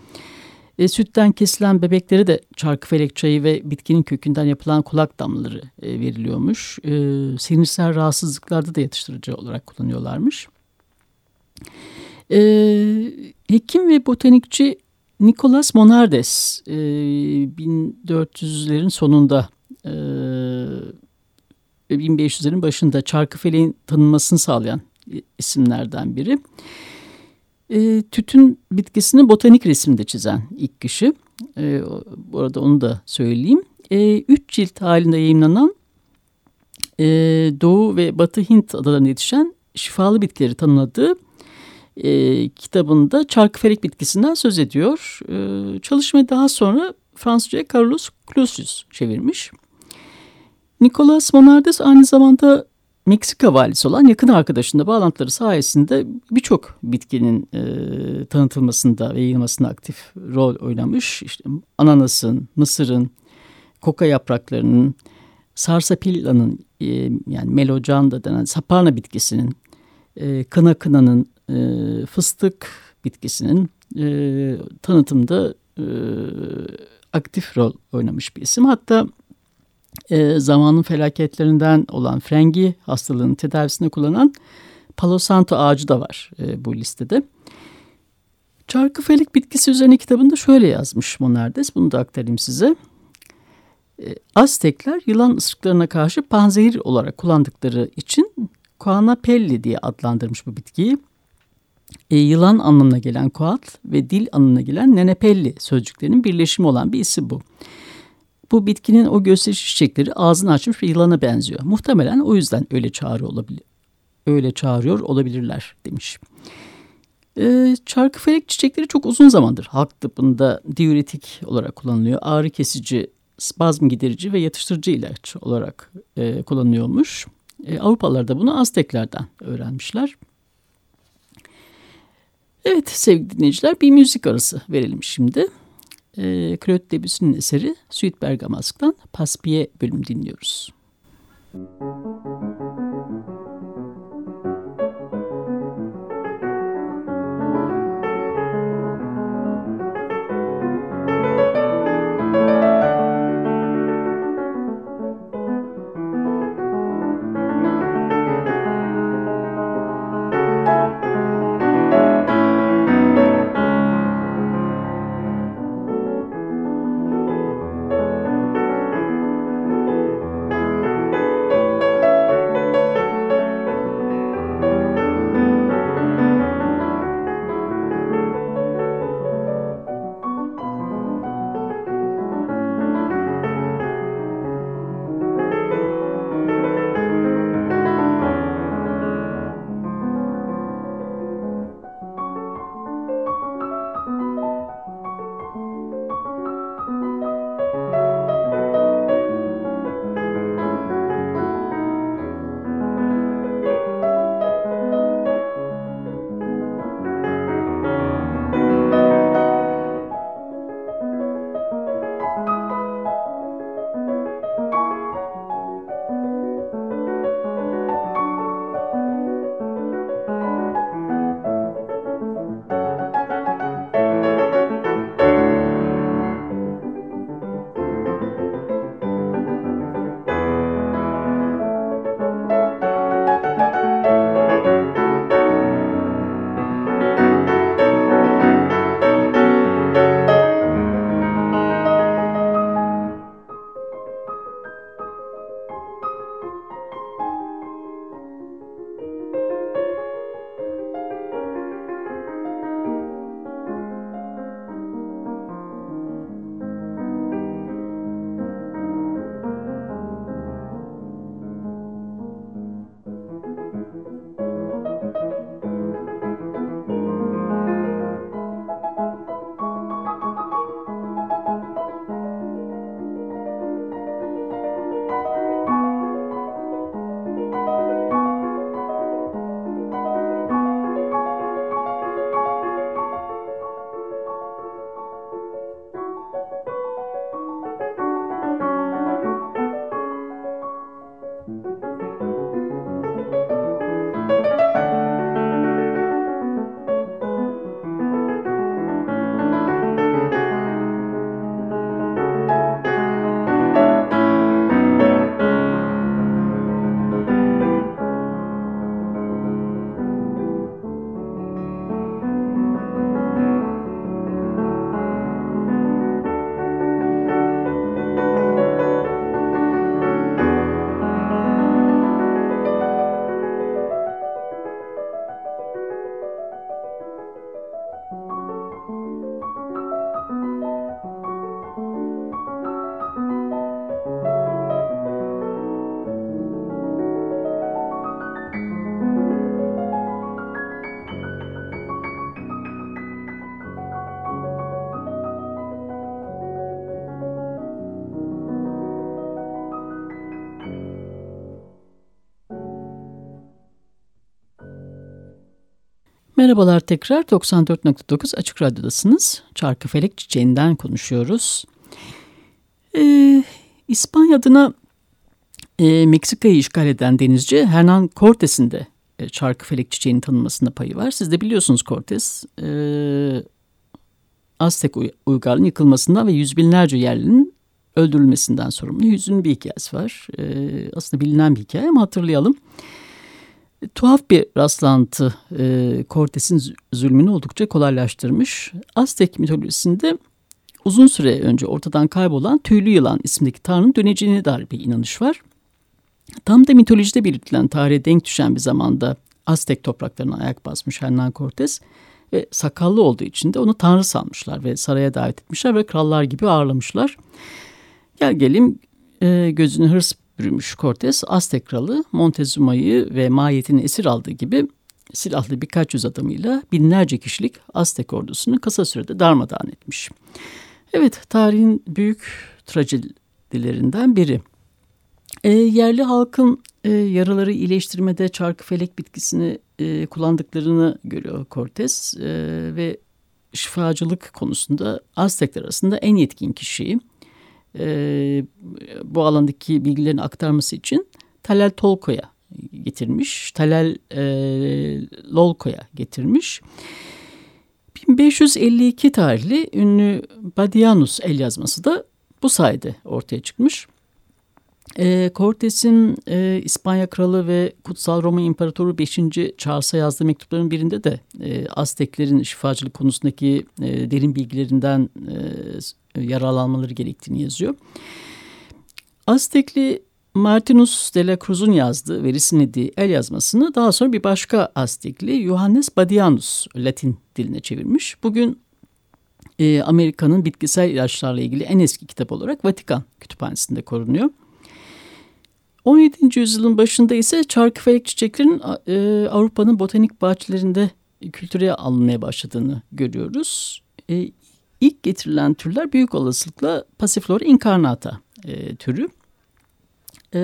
E, 0.79 0.87
sütten 0.87 1.31
kesilen 1.31 1.81
bebeklere 1.81 2.27
de 2.27 2.41
çarkıfelek 2.55 3.15
çayı 3.15 3.43
ve 3.43 3.61
bitkinin 3.63 4.03
kökünden 4.03 4.43
yapılan 4.43 4.81
kulak 4.81 5.19
damlaları 5.19 5.61
e, 5.81 5.99
veriliyormuş. 5.99 6.79
E, 6.83 6.91
sinirsel 7.39 7.95
rahatsızlıklarda 7.95 8.75
da 8.75 8.81
yatıştırıcı 8.81 9.35
olarak 9.35 9.67
kullanıyorlarmış. 9.67 10.47
E, 12.31 12.39
hekim 13.49 13.89
ve 13.89 14.05
botanikçi 14.05 14.79
Nicolas 15.19 15.75
Monardes 15.75 16.61
e, 16.67 16.73
1400'lerin 16.73 18.89
sonunda 18.89 19.49
1500'lerin 21.95 22.61
başında 22.61 23.01
çarkıfeleğin 23.01 23.75
tanınmasını 23.87 24.39
sağlayan 24.39 24.81
isimlerden 25.37 26.15
biri. 26.15 26.39
E, 27.69 28.01
tütün 28.11 28.59
bitkisini 28.71 29.29
botanik 29.29 29.65
resimde 29.65 30.03
çizen 30.03 30.41
ilk 30.57 30.81
kişi. 30.81 31.13
E, 31.57 31.81
bu 32.17 32.39
arada 32.39 32.61
onu 32.61 32.81
da 32.81 33.01
söyleyeyim. 33.05 33.63
E, 33.91 34.19
üç 34.19 34.49
cilt 34.49 34.81
halinde 34.81 35.17
yayınlanan 35.17 35.75
e, 36.99 37.05
Doğu 37.61 37.95
ve 37.95 38.17
Batı 38.17 38.41
Hint 38.41 38.75
adalarına 38.75 39.07
yetişen 39.07 39.53
şifalı 39.75 40.21
bitkileri 40.21 40.55
tanımladığı 40.55 41.15
e, 41.97 42.49
kitabında 42.49 43.27
çarkıfelek 43.27 43.83
bitkisinden 43.83 44.33
söz 44.33 44.59
ediyor. 44.59 45.19
E, 45.29 45.79
çalışmayı 45.79 46.29
daha 46.29 46.49
sonra 46.49 46.93
Fransızca 47.15 47.63
Carlos 47.73 48.09
Clusius 48.35 48.83
çevirmiş. 48.91 49.51
Nicolas 50.81 51.33
Monardes 51.33 51.81
aynı 51.81 52.05
zamanda 52.05 52.65
Meksika 53.05 53.53
valisi 53.53 53.87
olan 53.87 54.05
yakın 54.05 54.27
arkadaşında 54.27 54.87
bağlantıları 54.87 55.31
sayesinde 55.31 56.07
birçok 56.31 56.79
bitkinin 56.83 57.49
e, 57.53 58.25
tanıtılmasında 58.25 59.15
ve 59.15 59.21
yayılmasında 59.21 59.67
aktif 59.67 60.11
rol 60.15 60.55
oynamış. 60.55 61.23
İşte 61.23 61.43
ananasın, 61.77 62.47
mısırın, 62.55 63.09
koka 63.81 64.05
yapraklarının, 64.05 64.95
sarsapilla'nın 65.55 66.59
e, 66.81 66.85
yani 67.27 67.49
melocan 67.53 68.11
da 68.11 68.23
denen 68.23 68.45
saparna 68.45 68.95
bitkisinin, 68.95 69.55
e, 70.15 70.43
kına 70.43 70.73
kınanın, 70.73 71.25
e, 71.49 71.55
fıstık 72.05 72.67
bitkisinin 73.05 73.69
e, 73.97 74.57
tanıtımda 74.81 75.53
e, 75.77 75.85
aktif 77.13 77.57
rol 77.57 77.73
oynamış 77.91 78.35
bir 78.35 78.41
isim. 78.41 78.65
Hatta 78.65 79.07
e, 80.09 80.39
zamanın 80.39 80.81
felaketlerinden 80.81 81.85
olan 81.91 82.19
frengi 82.19 82.75
hastalığının 82.85 83.35
tedavisinde 83.35 83.89
kullanan 83.89 84.33
Palo 84.97 85.19
Santo 85.19 85.55
ağacı 85.55 85.87
da 85.87 85.99
var 85.99 86.31
e, 86.39 86.65
bu 86.65 86.75
listede. 86.75 87.23
Çarkıfelik 88.67 89.35
bitkisi 89.35 89.71
üzerine 89.71 89.97
kitabında 89.97 90.35
şöyle 90.35 90.67
yazmış 90.67 91.19
Monardes. 91.19 91.75
Bunu 91.75 91.91
da 91.91 91.99
aktarayım 91.99 92.37
size. 92.37 92.75
E, 94.03 94.15
Aztekler 94.35 95.01
yılan 95.05 95.37
ısırıklarına 95.37 95.87
karşı 95.87 96.21
panzehir 96.21 96.75
olarak 96.83 97.17
kullandıkları 97.17 97.89
için 97.95 98.31
Coanapelli 98.79 99.63
diye 99.63 99.77
adlandırmış 99.77 100.47
bu 100.47 100.57
bitkiyi. 100.57 100.97
E, 102.11 102.17
yılan 102.17 102.59
anlamına 102.59 102.97
gelen 102.97 103.29
koat 103.29 103.79
ve 103.85 104.09
dil 104.09 104.27
anlamına 104.31 104.61
gelen 104.61 104.95
nenepelli 104.95 105.55
sözcüklerinin 105.59 106.23
birleşimi 106.23 106.67
olan 106.67 106.93
bir 106.93 106.99
isim. 106.99 107.29
Bu 107.29 107.41
bitkinin 108.51 109.05
o 109.05 109.23
gösteriş 109.23 109.67
çiçekleri 109.67 110.13
ağzını 110.13 110.51
açmış 110.51 110.81
bir 110.81 110.87
yılana 110.89 111.21
benziyor. 111.21 111.59
Muhtemelen 111.63 112.19
o 112.19 112.35
yüzden 112.35 112.67
öyle 112.71 112.89
çağrı 112.89 113.27
olabilir. 113.27 113.63
öyle 114.27 114.51
çağırıyor 114.51 114.99
olabilirler 114.99 115.75
demiş. 115.85 116.19
Ee, 117.37 117.75
çarkıfelek 117.85 118.47
çiçekleri 118.47 118.87
çok 118.87 119.05
uzun 119.05 119.29
zamandır 119.29 119.65
halk 119.65 120.01
tıbbında 120.01 120.61
diüretik 120.75 121.41
olarak 121.45 121.75
kullanılıyor. 121.75 122.19
Ağrı 122.21 122.49
kesici, 122.49 123.11
spazm 123.37 123.89
giderici 123.89 124.33
ve 124.33 124.39
yatıştırıcı 124.39 124.91
ilaç 124.91 125.35
olarak 125.41 125.91
e, 126.17 126.43
kullanılıyormuş. 126.43 127.27
E, 127.65 127.79
Avrupalılar 127.79 128.27
da 128.27 128.39
bunu 128.39 128.59
Azteklerden 128.59 129.25
öğrenmişler. 129.41 130.15
Evet 132.65 132.89
sevgili 132.89 133.29
dinleyiciler 133.29 133.81
bir 133.81 133.91
müzik 133.91 134.27
arası 134.27 134.61
verelim 134.69 135.03
şimdi. 135.03 135.47
E, 136.19 136.57
Claude 136.65 136.91
Debussy'nin 136.91 137.33
eseri 137.33 137.75
Suite 137.89 138.21
Bergamasque'dan 138.21 138.95
Paspiye 139.13 139.67
bölüm 139.81 140.05
dinliyoruz. 140.05 140.73
Müzik 141.53 142.48
Merhabalar 356.39 356.79
tekrar 356.79 357.21
94.9 357.21 358.35
Açık 358.37 358.61
Radyo'dasınız. 358.61 359.43
Çarkıfelek 359.55 360.17
çiçeğinden 360.17 360.75
konuşuyoruz. 360.75 361.65
Ee, 362.95 363.43
İspanya 363.87 364.37
adına 364.37 364.73
e, 365.79 366.05
Meksika'yı 366.05 366.55
işgal 366.55 366.87
eden 366.87 367.19
denizci 367.19 367.65
Hernan 367.65 368.09
Cortes'in 368.15 368.71
de 368.71 368.87
e, 369.19 369.29
çarkıfelek 369.29 369.91
çiçeğinin 369.91 370.21
tanınmasında 370.21 370.71
payı 370.71 370.95
var. 370.95 371.11
Siz 371.11 371.31
de 371.31 371.41
biliyorsunuz 371.41 371.83
Cortes, 371.83 372.43
e, 372.61 372.67
Aztek 374.59 374.95
uygarlığının 375.25 375.65
yıkılmasından 375.65 376.27
ve 376.27 376.31
yüz 376.31 376.57
binlerce 376.57 376.97
yerlinin 376.97 377.53
öldürülmesinden 377.95 378.69
sorumlu. 378.69 379.05
Yüzün 379.05 379.43
bir 379.43 379.51
hikayesi 379.51 379.95
var. 379.95 380.27
E, 380.37 380.43
aslında 380.95 381.21
bilinen 381.21 381.55
bir 381.55 381.61
hikaye 381.61 381.89
ama 381.89 382.01
hatırlayalım. 382.01 382.55
Tuhaf 383.95 384.29
bir 384.29 384.45
rastlantı 384.57 385.33
e, 385.59 386.05
Cortes'in 386.09 386.75
zulmünü 386.93 387.29
oldukça 387.29 387.65
kolaylaştırmış. 387.65 388.73
Aztek 388.95 389.39
mitolojisinde 389.39 390.17
uzun 390.85 391.07
süre 391.07 391.41
önce 391.41 391.65
ortadan 391.65 392.07
kaybolan 392.07 392.57
tüylü 392.57 392.89
yılan 392.89 393.19
ismindeki 393.23 393.61
tanrının 393.61 393.95
döneceğine 393.95 394.45
dair 394.45 394.69
bir 394.71 394.79
inanış 394.79 395.21
var. 395.21 395.41
Tam 396.45 396.67
da 396.67 396.73
mitolojide 396.73 397.23
belirtilen 397.23 397.67
tarihe 397.67 398.05
denk 398.05 398.25
düşen 398.25 398.55
bir 398.55 398.59
zamanda 398.59 399.15
Aztek 399.47 399.83
topraklarına 399.83 400.37
ayak 400.37 400.65
basmış 400.65 401.01
Hernán 401.01 401.31
Cortés 401.31 401.81
ve 402.33 402.45
sakallı 402.51 403.01
olduğu 403.03 403.23
için 403.23 403.53
de 403.53 403.59
onu 403.59 403.73
tanrı 403.73 404.03
sanmışlar 404.03 404.63
ve 404.63 404.77
saraya 404.77 405.13
davet 405.13 405.41
etmişler 405.41 405.75
ve 405.75 405.85
krallar 405.85 406.23
gibi 406.23 406.49
ağırlamışlar. 406.49 407.17
Gel 408.19 408.33
gelim 408.33 408.79
e, 409.21 409.51
gözünü 409.51 409.87
hırs 409.87 410.13
bürümüş 410.39 410.75
Cortes, 410.75 411.23
Aztek 411.27 411.65
kralı 411.65 412.03
Montezuma'yı 412.11 413.15
ve 413.15 413.29
mahiyetini 413.29 413.81
esir 413.81 414.05
aldığı 414.05 414.31
gibi 414.31 414.67
silahlı 415.13 415.61
birkaç 415.61 415.93
yüz 415.93 416.05
adamıyla 416.05 416.63
binlerce 416.71 417.17
kişilik 417.17 417.55
Aztek 417.73 418.13
ordusunu 418.13 418.59
kısa 418.59 418.85
sürede 418.85 419.19
darmadağın 419.19 419.67
etmiş. 419.67 420.09
Evet, 420.93 421.21
tarihin 421.29 421.83
büyük 421.87 422.23
trajedilerinden 422.65 424.15
biri. 424.15 424.41
E, 425.43 425.51
yerli 425.51 426.03
halkın 426.03 426.63
e, 426.83 426.91
yaraları 426.91 427.51
iyileştirmede 427.51 428.29
çarkıfelek 428.29 428.99
bitkisini 428.99 429.59
e, 429.79 430.05
kullandıklarını 430.05 430.97
görüyor 431.03 431.45
Cortes 431.51 432.17
e, 432.17 432.25
ve 432.75 432.97
şifacılık 433.53 434.33
konusunda 434.33 434.99
Aztekler 435.15 435.61
arasında 435.61 435.97
en 435.97 436.15
yetkin 436.15 436.51
kişiyi 436.51 436.99
e, 437.79 438.45
bu 439.03 439.23
alandaki 439.23 439.85
bilgilerini 439.85 440.21
aktarması 440.21 440.75
için 440.75 441.07
Talal 441.43 441.69
Tolko'ya 441.69 442.31
getirmiş. 442.83 443.51
Talal 443.51 443.95
e, 444.11 444.21
Lolko'ya 445.33 445.87
getirmiş. 445.95 446.61
1552 448.07 449.11
tarihli 449.11 449.69
ünlü 449.73 450.21
Badianus 450.57 451.19
el 451.23 451.39
yazması 451.39 451.83
da 451.83 452.05
bu 452.43 452.49
sayede 452.49 452.95
ortaya 453.05 453.41
çıkmış. 453.41 453.87
E, 454.97 455.31
Cortes'in 455.35 456.17
e, 456.27 456.61
İspanya 456.63 457.07
Kralı 457.07 457.47
ve 457.47 457.73
Kutsal 457.83 458.23
Roma 458.23 458.41
İmparatoru 458.41 458.97
5. 458.97 459.19
Charles'a 459.57 459.97
yazdığı 459.97 460.25
mektupların 460.25 460.71
birinde 460.71 461.03
de 461.03 461.19
e, 461.41 461.67
Azteklerin 461.67 462.43
şifacılık 462.43 462.93
konusundaki 462.93 463.65
e, 463.81 464.11
derin 464.11 464.35
bilgilerinden 464.35 465.09
e, 465.27 465.35
yararlanmaları 466.17 466.93
gerektiğini 466.93 467.41
yazıyor. 467.41 467.75
Aztekli 469.27 470.03
Martinus 470.33 471.15
de 471.15 471.27
la 471.27 471.37
Cruz'un 471.45 471.71
yazdığı 471.71 472.23
ve 472.23 472.33
resimlediği 472.33 472.91
el 472.97 473.09
yazmasını 473.09 473.75
daha 473.75 473.91
sonra 473.91 474.13
bir 474.13 474.23
başka 474.23 474.71
Aztekli 474.75 475.43
Johannes 475.43 475.97
Badianus 475.97 476.67
Latin 476.75 477.17
diline 477.35 477.59
çevirmiş. 477.59 478.23
Bugün 478.23 478.59
e, 479.59 479.81
Amerika'nın 479.81 480.45
bitkisel 480.45 480.89
ilaçlarla 480.89 481.41
ilgili 481.41 481.63
en 481.63 481.79
eski 481.79 482.07
kitap 482.07 482.31
olarak 482.31 482.65
Vatikan 482.65 483.03
Kütüphanesi'nde 483.19 483.81
korunuyor. 483.81 484.29
17. 485.85 486.39
yüzyılın 486.39 486.77
başında 486.77 487.15
ise 487.15 487.43
çarkıfelek 487.43 488.05
çiçeklerin 488.05 488.61
e, 488.87 489.27
Avrupa'nın 489.29 489.79
botanik 489.79 490.21
bahçelerinde 490.21 490.89
kültüre 491.33 491.73
alınmaya 491.73 492.21
başladığını 492.21 492.81
görüyoruz. 492.91 493.81
E, 494.09 494.31
ilk 494.81 495.03
getirilen 495.03 495.53
türler 495.53 495.93
büyük 495.93 496.15
olasılıkla 496.15 496.85
Passiflora 496.97 497.45
incarnata 497.45 498.19
e, 498.45 498.75
türü. 498.75 499.09
E, 500.33 500.39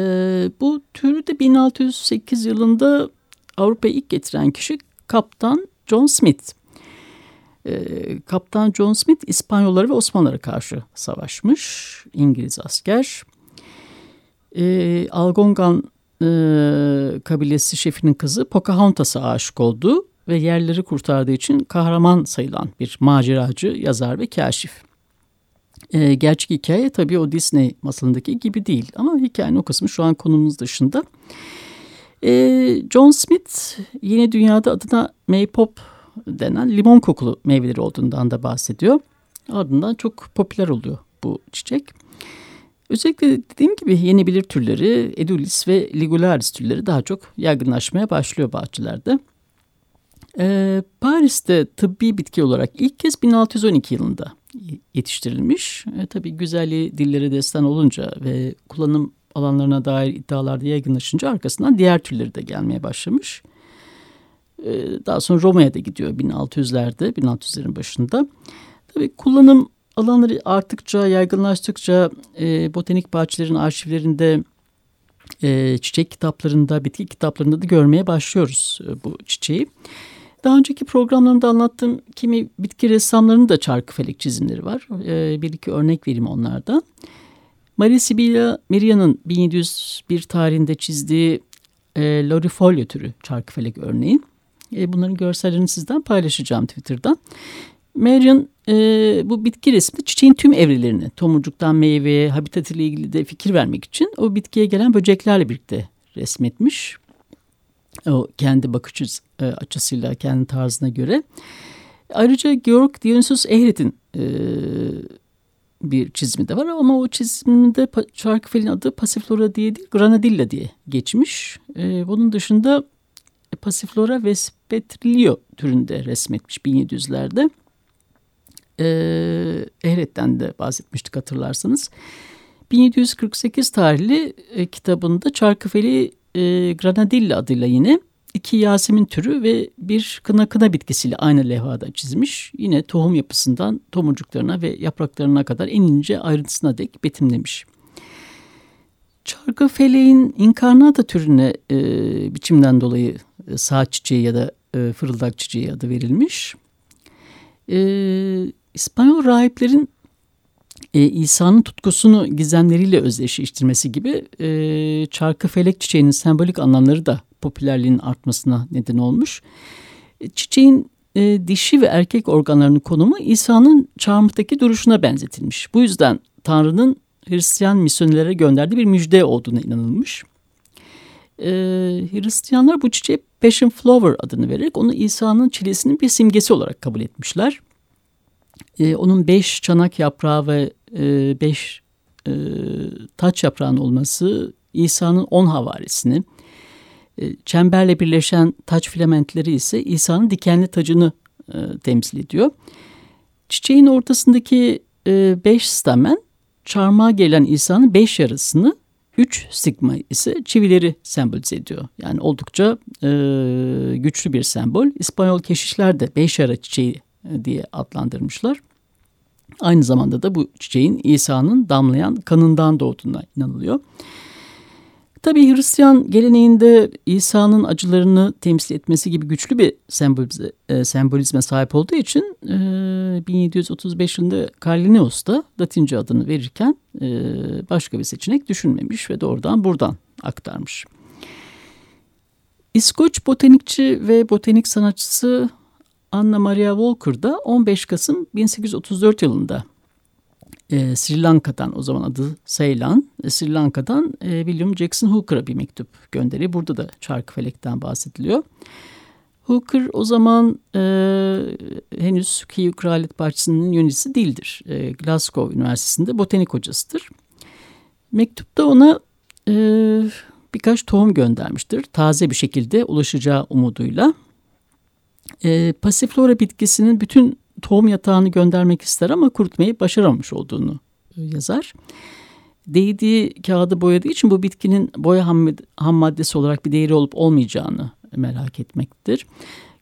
bu 0.61 0.81
türü 0.93 1.27
de 1.27 1.39
1608 1.39 2.45
yılında 2.45 3.09
Avrupa'ya 3.57 3.93
ilk 3.93 4.09
getiren 4.09 4.51
kişi 4.51 4.77
Kaptan 5.07 5.67
John 5.87 6.05
Smith. 6.05 6.51
E, 7.65 8.21
Kaptan 8.21 8.71
John 8.71 8.93
Smith 8.93 9.23
İspanyollara 9.27 9.89
ve 9.89 9.93
Osmanlılara 9.93 10.37
karşı 10.37 10.83
savaşmış 10.95 11.95
İngiliz 12.13 12.59
asker 12.63 13.23
e, 14.55 15.07
Algongan 15.11 15.83
e, 16.21 16.27
kabilesi 17.23 17.77
şefinin 17.77 18.13
kızı 18.13 18.45
Pocahontas'a 18.45 19.21
aşık 19.21 19.59
oldu 19.59 20.05
ve 20.27 20.37
yerleri 20.37 20.83
kurtardığı 20.83 21.31
için 21.31 21.59
kahraman 21.59 22.23
sayılan 22.23 22.69
bir 22.79 22.97
maceracı, 22.99 23.67
yazar 23.67 24.19
ve 24.19 24.27
kaşif. 24.27 24.81
E, 25.91 26.13
gerçek 26.13 26.49
hikaye 26.49 26.89
tabii 26.89 27.19
o 27.19 27.31
Disney 27.31 27.75
masalındaki 27.81 28.39
gibi 28.39 28.65
değil 28.65 28.91
ama 28.95 29.17
hikayenin 29.17 29.55
o 29.57 29.63
kısmı 29.63 29.89
şu 29.89 30.03
an 30.03 30.13
konumuz 30.13 30.59
dışında. 30.59 31.03
E, 32.23 32.81
John 32.93 33.11
Smith 33.11 33.79
yeni 34.01 34.31
dünyada 34.31 34.71
adına 34.71 35.13
Maypop 35.27 35.79
denen 36.27 36.77
limon 36.77 36.99
kokulu 36.99 37.39
meyveleri 37.43 37.81
olduğundan 37.81 38.31
da 38.31 38.43
bahsediyor. 38.43 38.99
Ardından 39.49 39.95
çok 39.95 40.29
popüler 40.35 40.67
oluyor 40.67 40.97
bu 41.23 41.39
çiçek. 41.51 41.83
Özellikle 42.89 43.27
dediğim 43.27 43.75
gibi 43.75 43.99
yenebilir 43.99 44.43
türleri, 44.43 45.13
Edulis 45.17 45.67
ve 45.67 45.89
Ligularis 45.93 46.51
türleri 46.51 46.85
daha 46.85 47.01
çok 47.01 47.19
yaygınlaşmaya 47.37 48.09
başlıyor 48.09 48.53
bahçelerde. 48.53 49.19
Ee, 50.39 50.83
Paris'te 51.01 51.65
tıbbi 51.65 52.17
bitki 52.17 52.43
olarak 52.43 52.69
ilk 52.73 52.99
kez 52.99 53.23
1612 53.23 53.93
yılında 53.93 54.33
yetiştirilmiş. 54.93 55.85
E, 56.01 56.05
tabii 56.05 56.31
güzelliği 56.31 56.97
dillere 56.97 57.31
destan 57.31 57.63
olunca 57.63 58.13
ve 58.21 58.55
kullanım 58.69 59.13
alanlarına 59.35 59.85
dair 59.85 60.13
iddialarda 60.13 60.65
yaygınlaşınca 60.65 61.29
arkasından 61.29 61.77
diğer 61.77 61.99
türleri 61.99 62.35
de 62.35 62.41
gelmeye 62.41 62.83
başlamış. 62.83 63.43
Ee, 64.65 65.05
daha 65.05 65.21
sonra 65.21 65.41
Roma'ya 65.41 65.73
da 65.73 65.79
gidiyor 65.79 66.11
1600'lerde, 66.11 67.13
1600'lerin 67.13 67.75
başında. 67.75 68.27
Tabii 68.93 69.15
kullanım 69.15 69.69
alanları 69.95 70.41
arttıkça, 70.45 71.07
yaygınlaştıkça 71.07 72.09
e, 72.39 72.73
botanik 72.73 73.13
bahçelerin 73.13 73.55
arşivlerinde, 73.55 74.43
e, 75.43 75.77
çiçek 75.77 76.11
kitaplarında, 76.11 76.85
bitki 76.85 77.05
kitaplarında 77.05 77.61
da 77.61 77.65
görmeye 77.65 78.07
başlıyoruz 78.07 78.79
e, 78.87 79.03
bu 79.03 79.17
çiçeği. 79.25 79.67
Daha 80.45 80.57
önceki 80.57 80.85
programlarımda 80.85 81.49
anlattığım 81.49 82.01
kimi 82.15 82.47
bitki 82.59 82.89
ressamlarının 82.89 83.49
da 83.49 83.57
çarkıfelek 83.57 84.19
çizimleri 84.19 84.65
var. 84.65 84.87
E, 85.05 85.41
bir 85.41 85.53
iki 85.53 85.71
örnek 85.71 86.07
vereyim 86.07 86.27
onlardan. 86.27 86.83
Maria 87.77 87.99
Sibylla 87.99 88.57
Meria'nın 88.69 89.19
1701 89.25 90.21
tarihinde 90.21 90.75
çizdiği 90.75 91.39
e, 91.95 92.29
Lorifolio 92.29 92.85
türü 92.85 93.13
çarkıfelek 93.23 93.77
örneği. 93.77 94.19
E, 94.75 94.93
bunların 94.93 95.15
görsellerini 95.15 95.67
sizden 95.67 96.01
paylaşacağım 96.01 96.65
Twitter'dan. 96.65 97.17
Marion 97.95 98.47
e, 98.67 98.73
bu 99.25 99.45
bitki 99.45 99.73
resmi 99.73 100.05
çiçeğin 100.05 100.33
tüm 100.33 100.53
evrelerini 100.53 101.09
tomurcuktan 101.09 101.75
meyveye, 101.75 102.29
habitat 102.29 102.71
ile 102.71 102.83
ilgili 102.83 103.13
de 103.13 103.23
fikir 103.23 103.53
vermek 103.53 103.85
için 103.85 104.13
o 104.17 104.35
bitkiye 104.35 104.65
gelen 104.65 104.93
böceklerle 104.93 105.49
birlikte 105.49 105.89
resmetmiş. 106.15 106.97
O 108.07 108.27
kendi 108.37 108.73
bakış 108.73 109.21
e, 109.41 109.45
açısıyla, 109.45 110.15
kendi 110.15 110.45
tarzına 110.45 110.89
göre. 110.89 111.23
Ayrıca 112.13 112.53
Georg 112.53 113.01
Dionysius 113.01 113.45
Ehret'in 113.45 113.97
e, 114.15 114.21
bir 115.83 116.11
çizimi 116.11 116.47
de 116.47 116.57
var 116.57 116.65
ama 116.65 116.99
o 116.99 117.07
çiziminde 117.07 117.87
Çarkıfel'in 118.13 118.67
adı 118.67 118.91
Passiflora 118.91 119.55
diye 119.55 119.75
değil 119.75 119.87
Granadilla 119.91 120.51
diye 120.51 120.69
geçmiş. 120.89 121.59
E, 121.77 122.07
bunun 122.07 122.31
dışında 122.31 122.83
Passiflora 123.61 124.23
vespetrilio 124.23 125.39
türünde 125.57 126.05
resmetmiş 126.05 126.57
1700'lerde 126.57 127.49
e, 128.79 128.85
Ehret'ten 129.83 130.39
de 130.39 130.53
bahsetmiştik 130.59 131.15
hatırlarsanız. 131.15 131.89
1748 132.71 133.69
tarihli 133.69 134.33
e, 134.51 134.65
kitabında 134.65 135.29
Çarkıfeli 135.33 136.11
e, 136.35 136.73
Granadilla 136.73 137.37
adıyla 137.37 137.67
yine 137.67 137.99
iki 138.33 138.57
Yasemin 138.57 139.05
türü 139.05 139.43
ve 139.43 139.69
bir 139.77 140.21
kına 140.23 140.45
kına 140.45 140.73
bitkisiyle 140.73 141.15
aynı 141.15 141.49
levhada 141.49 141.91
çizmiş. 141.91 142.51
Yine 142.57 142.83
tohum 142.83 143.15
yapısından 143.15 143.81
tomurcuklarına 143.91 144.61
ve 144.61 144.75
yapraklarına 144.79 145.43
kadar 145.43 145.67
en 145.67 145.81
ince 145.81 146.19
ayrıntısına 146.19 146.77
dek 146.77 147.03
betimlemiş. 147.03 147.65
Çarkı 149.25 149.67
feleğin 149.67 150.35
inkarnata 150.37 151.03
türüne 151.03 151.53
e, 151.71 151.75
biçimden 152.35 152.81
dolayı 152.81 153.15
e, 153.47 153.57
saat 153.57 153.91
çiçeği 153.91 154.21
ya 154.21 154.35
da 154.35 154.51
e, 154.75 154.93
fırıldak 154.93 155.37
çiçeği 155.37 155.71
adı 155.71 155.89
verilmiş. 155.89 156.55
E, 157.71 157.77
İspanyol 158.73 159.25
rahiplerin 159.25 159.89
e, 160.95 161.01
İsa'nın 161.01 161.61
tutkusunu 161.61 162.27
gizemleriyle 162.27 162.99
özdeşleştirmesi 162.99 163.91
gibi 163.91 164.25
e, 164.39 165.05
çarkı 165.05 165.47
felek 165.47 165.81
çiçeğinin 165.81 166.11
sembolik 166.11 166.59
anlamları 166.59 167.05
da 167.05 167.21
popülerliğin 167.41 167.99
artmasına 167.99 168.67
neden 168.71 168.97
olmuş. 168.97 169.41
E, 170.21 170.29
çiçeğin 170.29 170.91
e, 171.15 171.47
dişi 171.47 171.81
ve 171.81 171.85
erkek 171.85 172.29
organlarının 172.29 172.79
konumu 172.79 173.17
İsa'nın 173.17 173.87
çarmıhtaki 173.97 174.59
duruşuna 174.59 175.01
benzetilmiş. 175.01 175.73
Bu 175.73 175.81
yüzden 175.81 176.19
Tanrı'nın 176.43 176.95
Hristiyan 177.27 177.77
misyonerlere 177.77 178.33
gönderdiği 178.33 178.77
bir 178.77 178.85
müjde 178.85 179.23
olduğuna 179.23 179.61
inanılmış. 179.61 180.23
E, 181.39 181.49
Hristiyanlar 182.11 182.81
bu 182.81 182.91
çiçeğe 182.91 183.19
Passion 183.41 183.69
Flower 183.69 184.15
adını 184.19 184.49
vererek 184.49 184.77
onu 184.77 184.93
İsa'nın 184.93 185.49
çilesinin 185.49 185.99
bir 185.99 186.09
simgesi 186.09 186.53
olarak 186.53 186.81
kabul 186.81 187.01
etmişler. 187.01 187.59
E, 188.79 188.95
onun 188.95 189.27
beş 189.27 189.61
çanak 189.61 189.99
yaprağı 189.99 190.47
ve 190.47 190.71
e, 190.95 191.37
beş 191.41 191.81
e, 192.27 192.31
taç 193.17 193.43
yaprağının 193.43 193.77
olması 193.77 194.53
İsa'nın 194.73 195.23
on 195.23 195.45
havarisini, 195.45 196.23
e, 197.17 197.35
çemberle 197.45 197.99
birleşen 197.99 198.53
taç 198.65 198.89
filamentleri 198.89 199.51
ise 199.51 199.83
İsa'nın 199.83 200.29
dikenli 200.29 200.67
tacını 200.67 201.11
e, 201.53 201.57
temsil 201.83 202.19
ediyor. 202.19 202.51
Çiçeğin 203.49 203.85
ortasındaki 203.85 204.83
e, 205.07 205.37
beş 205.45 205.69
stamen 205.69 206.17
çarmıha 206.65 207.11
gelen 207.11 207.43
İsa'nın 207.43 207.93
beş 207.93 208.19
yarısını 208.19 208.75
3 209.17 209.47
sigma 209.51 209.95
ise 210.09 210.35
çivileri 210.45 210.95
sembolize 211.03 211.55
ediyor. 211.55 211.87
Yani 212.01 212.19
oldukça 212.21 212.77
e, 213.03 213.07
güçlü 213.97 214.33
bir 214.33 214.43
sembol. 214.43 214.87
İspanyol 214.99 215.39
keşişler 215.39 215.99
de 215.99 216.15
beş 216.15 216.39
ara 216.39 216.55
çiçeği 216.55 217.01
e, 217.29 217.45
diye 217.45 217.63
adlandırmışlar. 217.71 218.59
Aynı 219.59 219.83
zamanda 219.83 220.21
da 220.21 220.35
bu 220.35 220.47
çiçeğin 220.59 221.01
İsa'nın 221.03 221.69
damlayan 221.69 222.15
kanından 222.15 222.79
doğduğuna 222.79 223.23
inanılıyor. 223.37 223.79
Tabi 225.25 225.55
Hristiyan 225.55 226.11
geleneğinde 226.11 226.91
İsa'nın 227.05 227.63
acılarını 227.63 228.33
temsil 228.41 228.75
etmesi 228.75 229.11
gibi 229.11 229.27
güçlü 229.27 229.57
bir 229.57 229.73
e, 230.69 230.85
sembolizme 230.85 231.41
sahip 231.41 231.75
olduğu 231.75 231.95
için 231.95 232.37
e, 232.43 233.27
1735 233.27 234.17
yılında 234.17 234.49
Carlineus 234.65 235.25
da 235.25 235.43
Latince 235.61 235.97
adını 235.97 236.27
verirken 236.27 236.75
e, 237.01 237.07
başka 237.69 237.99
bir 237.99 238.03
seçenek 238.03 238.49
düşünmemiş 238.49 239.09
ve 239.09 239.21
doğrudan 239.21 239.63
buradan 239.63 239.95
aktarmış. 240.23 240.85
İskoç 242.73 243.27
botanikçi 243.27 244.07
ve 244.07 244.29
botanik 244.29 244.67
sanatçısı 244.67 245.49
Anna 246.15 246.39
Maria 246.39 246.71
Walker 246.71 247.23
da 247.23 247.37
15 247.37 247.85
Kasım 247.85 248.25
1834 248.35 249.21
yılında 249.21 249.63
e, 250.69 250.95
Sri 250.95 251.23
Lanka'dan 251.23 251.77
o 251.77 251.81
zaman 251.81 252.01
adı 252.01 252.37
Ceylan, 252.45 253.09
e, 253.23 253.29
Sri 253.29 253.53
Lanka'dan 253.53 254.13
e, 254.21 254.45
William 254.45 254.77
Jackson 254.77 255.07
Hooker'a 255.07 255.47
bir 255.47 255.53
mektup 255.53 256.11
gönderiyor. 256.11 256.53
Burada 256.53 256.77
da 256.77 256.87
Çarkıfelek'ten 257.01 257.81
bahsediliyor. 257.81 258.43
Hooker 259.43 259.87
o 259.93 260.03
zaman 260.03 260.59
e, 260.75 260.81
henüz 261.99 262.45
Kew 262.45 262.71
Kraliyet 262.71 263.19
Bahçesi'nin 263.19 263.71
yöneticisi 263.71 264.15
değildir. 264.15 264.61
E, 264.65 264.91
Glasgow 264.91 265.55
Üniversitesi'nde 265.55 266.17
botanik 266.17 266.53
hocasıdır. 266.53 267.09
Mektupta 268.11 268.65
ona 268.65 268.99
e, 269.47 269.53
birkaç 270.53 270.83
tohum 270.83 271.13
göndermiştir. 271.13 271.83
Taze 271.93 272.29
bir 272.29 272.35
şekilde 272.35 272.85
ulaşacağı 272.85 273.45
umuduyla. 273.49 274.13
E, 275.43 275.73
Pasiflora 275.73 276.39
bitkisinin 276.39 277.01
bütün 277.01 277.39
tohum 277.61 277.87
yatağını 277.87 278.29
göndermek 278.29 278.81
ister 278.81 279.09
ama 279.09 279.29
kurutmayı 279.29 279.79
başaramamış 279.79 280.33
olduğunu 280.33 280.79
e, 281.17 281.21
yazar. 281.21 281.73
Değdiği 282.67 283.33
kağıdı 283.33 283.81
boyadığı 283.81 284.07
için 284.07 284.31
bu 284.31 284.43
bitkinin 284.43 284.91
boya 284.97 285.27
ham 285.77 285.95
maddesi 285.95 286.37
olarak 286.37 286.65
bir 286.65 286.71
değeri 286.71 286.93
olup 286.93 287.15
olmayacağını 287.15 287.91
merak 288.15 288.59
etmektir. 288.59 289.25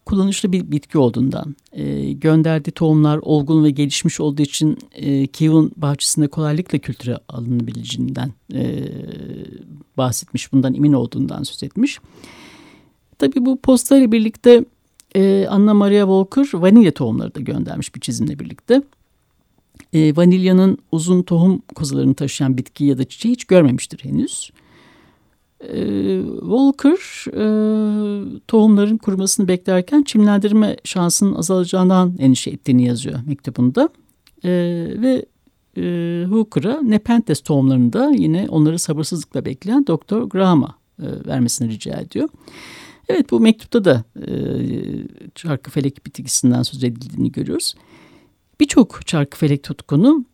Kullanışlı 0.06 0.52
bir 0.52 0.70
bitki 0.70 0.98
olduğundan, 0.98 1.56
e, 1.72 2.12
gönderdiği 2.12 2.70
tohumlar 2.70 3.18
olgun 3.22 3.64
ve 3.64 3.70
gelişmiş 3.70 4.20
olduğu 4.20 4.42
için 4.42 4.78
e, 4.92 5.26
Kiev'in 5.26 5.72
bahçesinde 5.76 6.28
kolaylıkla 6.28 6.78
kültüre 6.78 7.18
alınabileceğinden 7.28 8.32
e, 8.54 8.88
bahsetmiş, 9.96 10.52
bundan 10.52 10.74
emin 10.74 10.92
olduğundan 10.92 11.42
söz 11.42 11.62
etmiş. 11.62 12.00
Tabii 13.18 13.46
bu 13.46 13.60
posta 13.60 14.12
birlikte 14.12 14.64
e, 15.16 15.46
Anna 15.50 15.74
Maria 15.74 16.06
Walker 16.06 16.60
vanilya 16.60 16.92
tohumları 16.92 17.34
da 17.34 17.40
göndermiş 17.40 17.94
bir 17.94 18.00
çizimle 18.00 18.38
birlikte. 18.38 18.82
E, 19.92 20.16
vanilyanın 20.16 20.78
uzun 20.92 21.22
tohum 21.22 21.62
kozalarını 21.74 22.14
taşıyan 22.14 22.58
bitki 22.58 22.84
ya 22.84 22.98
da 22.98 23.04
çiçeği 23.04 23.32
hiç 23.32 23.44
görmemiştir 23.44 24.04
henüz. 24.04 24.50
E, 25.60 25.80
Walker 26.40 27.26
e, 27.32 27.44
tohumların 28.48 28.96
kurumasını 28.96 29.48
beklerken 29.48 30.02
çimlendirme 30.02 30.76
şansının 30.84 31.34
azalacağından 31.34 32.14
endişe 32.18 32.50
ettiğini 32.50 32.86
yazıyor 32.86 33.20
mektubunda. 33.26 33.88
E, 34.44 34.50
ve 34.98 35.24
e, 35.76 36.24
Hooker'a 36.28 36.82
Nepenthes 36.82 37.40
tohumlarını 37.40 37.92
da 37.92 38.12
yine 38.16 38.46
onları 38.48 38.78
sabırsızlıkla 38.78 39.44
bekleyen 39.44 39.86
Doktor 39.86 40.22
Graham'a 40.22 40.74
e, 41.02 41.06
vermesini 41.26 41.68
rica 41.68 42.00
ediyor. 42.00 42.28
Evet 43.08 43.30
bu 43.30 43.40
mektupta 43.40 43.84
da 43.84 44.04
e, 44.16 44.28
çarkıfelek 45.34 46.06
bitkisinden 46.06 46.62
söz 46.62 46.84
edildiğini 46.84 47.32
görüyoruz. 47.32 47.74
Birçok 48.60 49.06
çarkıfelek 49.06 49.62
tutkunu 49.62 50.24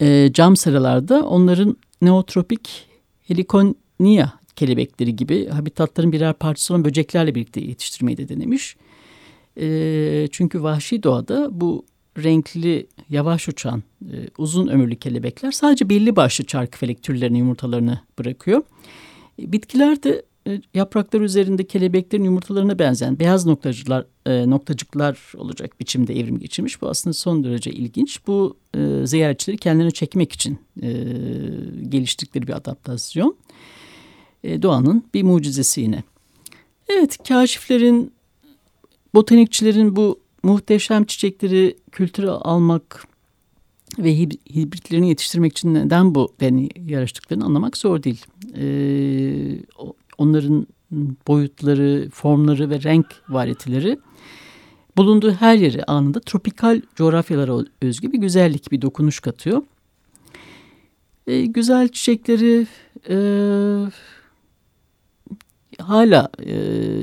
e, 0.00 0.32
cam 0.32 0.56
seralarda 0.56 1.26
onların 1.26 1.76
neotropik 2.02 2.86
helikonia 3.28 4.32
kelebekleri 4.56 5.16
gibi 5.16 5.48
habitatların 5.48 6.12
birer 6.12 6.32
parçası 6.32 6.74
olan 6.74 6.84
böceklerle 6.84 7.34
birlikte 7.34 7.60
yetiştirmeyi 7.60 8.16
de 8.16 8.28
denemiş. 8.28 8.76
E, 9.60 10.28
çünkü 10.32 10.62
vahşi 10.62 11.02
doğada 11.02 11.48
bu 11.60 11.84
renkli, 12.18 12.86
yavaş 13.10 13.48
uçan, 13.48 13.82
e, 14.02 14.16
uzun 14.38 14.68
ömürlü 14.68 14.96
kelebekler 14.96 15.50
sadece 15.50 15.88
belli 15.88 16.16
başlı 16.16 16.44
çarkıfelek 16.44 17.02
türlerinin 17.02 17.38
yumurtalarını 17.38 18.00
bırakıyor. 18.18 18.62
E, 19.42 19.52
bitkiler 19.52 20.02
de 20.02 20.22
yapraklar 20.74 21.20
üzerinde 21.20 21.66
kelebeklerin 21.66 22.24
yumurtalarına 22.24 22.78
benzeyen 22.78 23.18
beyaz 23.18 23.46
noktacıklar, 23.46 24.06
e, 24.26 24.50
noktacıklar 24.50 25.32
olacak 25.36 25.80
biçimde 25.80 26.20
evrim 26.20 26.38
geçirmiş. 26.38 26.82
Bu 26.82 26.88
aslında 26.88 27.14
son 27.14 27.44
derece 27.44 27.70
ilginç. 27.70 28.26
Bu 28.26 28.56
e, 28.74 29.06
ziyaretçileri 29.06 29.58
kendine 29.58 29.90
çekmek 29.90 30.32
için 30.32 30.58
e, 30.82 30.90
geliştirdikleri 31.88 32.46
bir 32.46 32.52
adaptasyon. 32.52 33.36
E, 34.44 34.62
doğanın 34.62 35.04
bir 35.14 35.22
mucizesi 35.22 35.80
yine. 35.80 36.02
Evet, 36.88 37.18
kaşiflerin, 37.28 38.12
botanikçilerin 39.14 39.96
bu 39.96 40.20
muhteşem 40.42 41.04
çiçekleri 41.04 41.76
kültüre 41.92 42.30
almak 42.30 43.06
ve 43.98 44.16
hibritlerini 44.54 45.08
yetiştirmek 45.08 45.52
için 45.52 45.74
neden 45.74 46.14
bu 46.14 46.34
deney 46.40 46.68
yarıştıklarını 46.86 47.44
anlamak 47.44 47.76
zor 47.76 48.02
değil. 48.02 48.24
Ee, 48.56 49.58
onların 50.18 50.66
boyutları, 51.28 52.08
formları 52.10 52.70
ve 52.70 52.82
renk 52.82 53.06
variyetileri 53.28 53.98
bulunduğu 54.96 55.32
her 55.32 55.54
yere 55.54 55.84
anında 55.84 56.20
tropikal 56.20 56.82
coğrafyalara 56.96 57.64
özgü 57.82 58.12
bir 58.12 58.18
güzellik, 58.18 58.72
bir 58.72 58.82
dokunuş 58.82 59.20
katıyor. 59.20 59.62
E, 61.26 61.46
güzel 61.46 61.88
çiçekleri 61.88 62.66
e, 63.08 63.16
hala 65.78 66.28
e, 66.38 66.54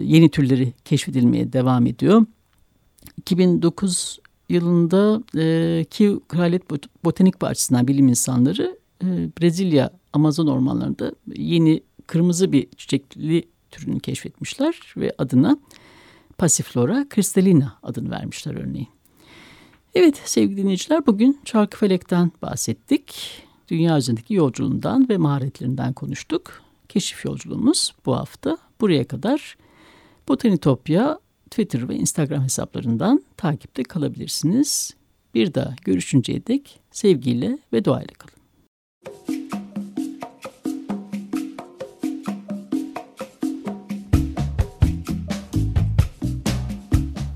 yeni 0.04 0.30
türleri 0.30 0.74
keşfedilmeye 0.86 1.54
devam 1.54 1.88
ediyor. 1.88 2.26
2009 3.18 4.20
yılında 4.50 5.24
e, 5.38 5.86
Kew 5.90 6.20
Kraliyet 6.28 6.64
Botanik 7.04 7.42
Bahçesi'nden 7.42 7.88
bilim 7.88 8.08
insanları 8.08 8.80
e, 9.04 9.08
Brezilya 9.08 9.92
Amazon 10.14 10.48
ormanlarında 10.48 11.12
yeni 11.36 11.84
kırmızı 12.12 12.52
bir 12.52 12.68
çiçekli 12.78 13.44
türünü 13.70 14.00
keşfetmişler 14.00 14.94
ve 14.98 15.12
adına 15.18 15.58
Passiflora 16.38 17.06
cristallina 17.16 17.78
adını 17.84 18.12
vermişler 18.12 18.56
örneğin. 18.56 18.88
Evet 19.96 20.22
sevgili 20.26 20.58
dinleyiciler 20.58 21.06
bugün 21.06 21.40
Çarkıfelek'ten 21.46 22.32
bahsettik. 22.42 23.32
Dünya 23.68 23.98
üzerindeki 23.98 24.34
yolculuğundan 24.34 25.10
ve 25.10 25.18
maharetlerinden 25.18 25.94
konuştuk. 25.94 26.62
Keşif 26.90 27.26
yolculuğumuz 27.26 27.94
bu 28.06 28.16
hafta 28.16 28.58
buraya 28.82 29.08
kadar. 29.08 29.58
Botanitopya 30.28 31.20
Twitter 31.52 31.90
ve 31.90 31.96
Instagram 31.96 32.44
hesaplarından 32.44 33.24
takipte 33.38 33.84
kalabilirsiniz. 33.84 34.96
Bir 35.34 35.54
daha 35.54 35.76
görüşünceye 35.84 36.48
dek 36.48 36.80
sevgiyle 36.92 37.58
ve 37.74 37.86
duayla 37.86 38.14
kalın. 38.14 39.41